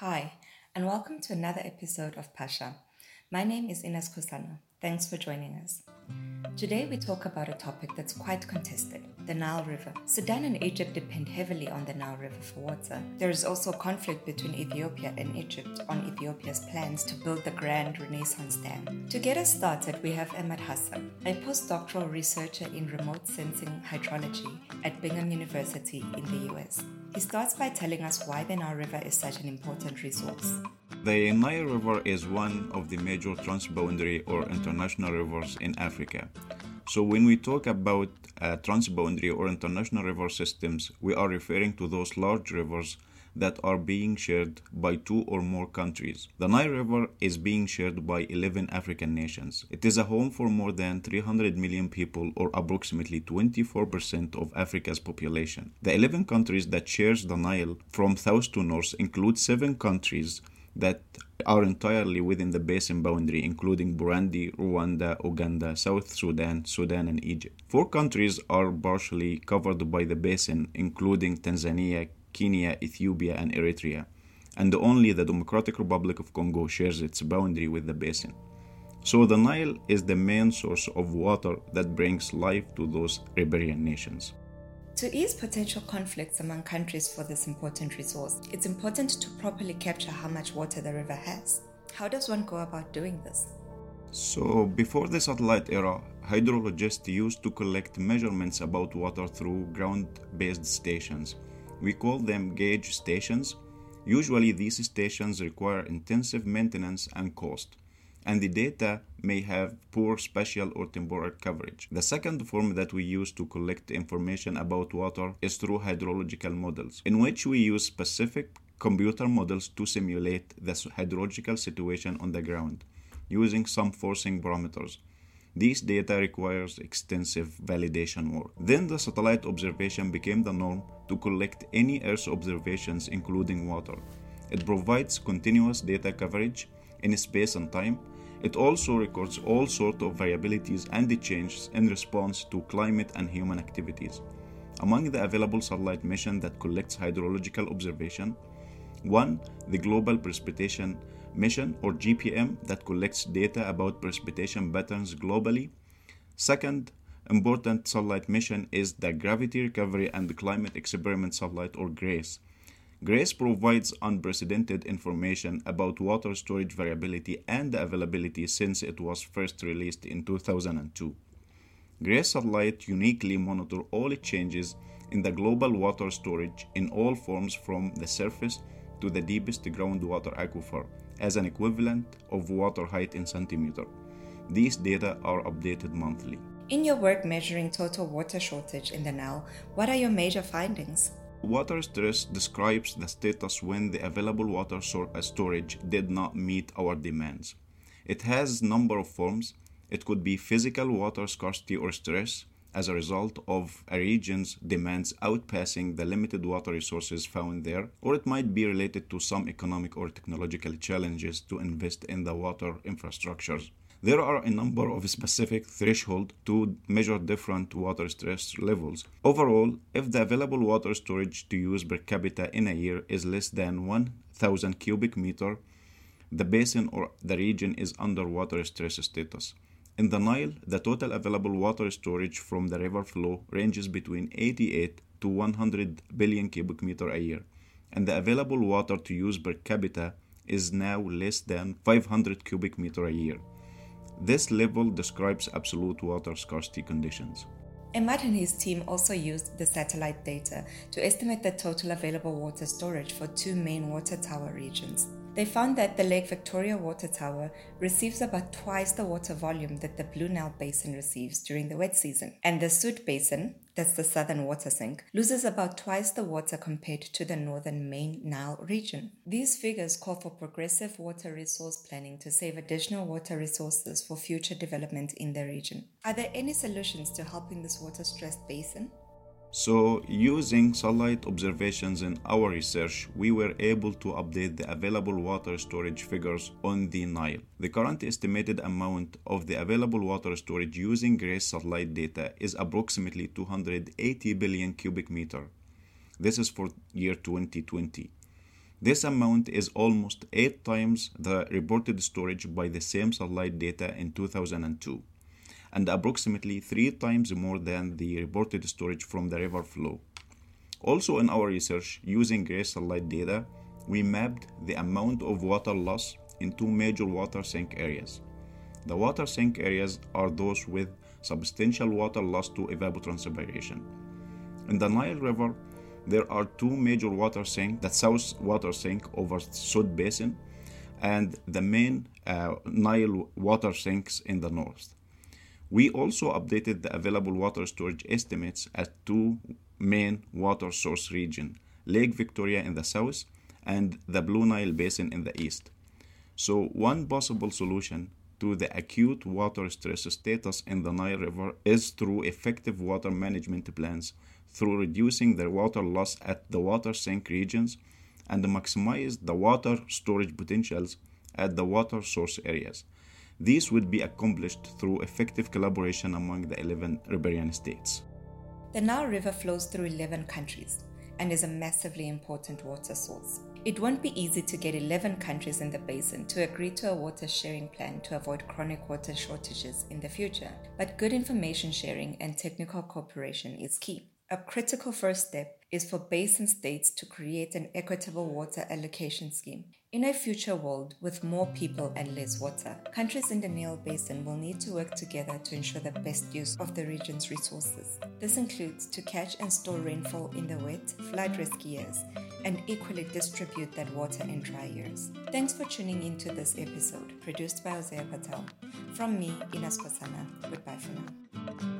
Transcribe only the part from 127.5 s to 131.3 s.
validation work. Then the satellite observation became the norm to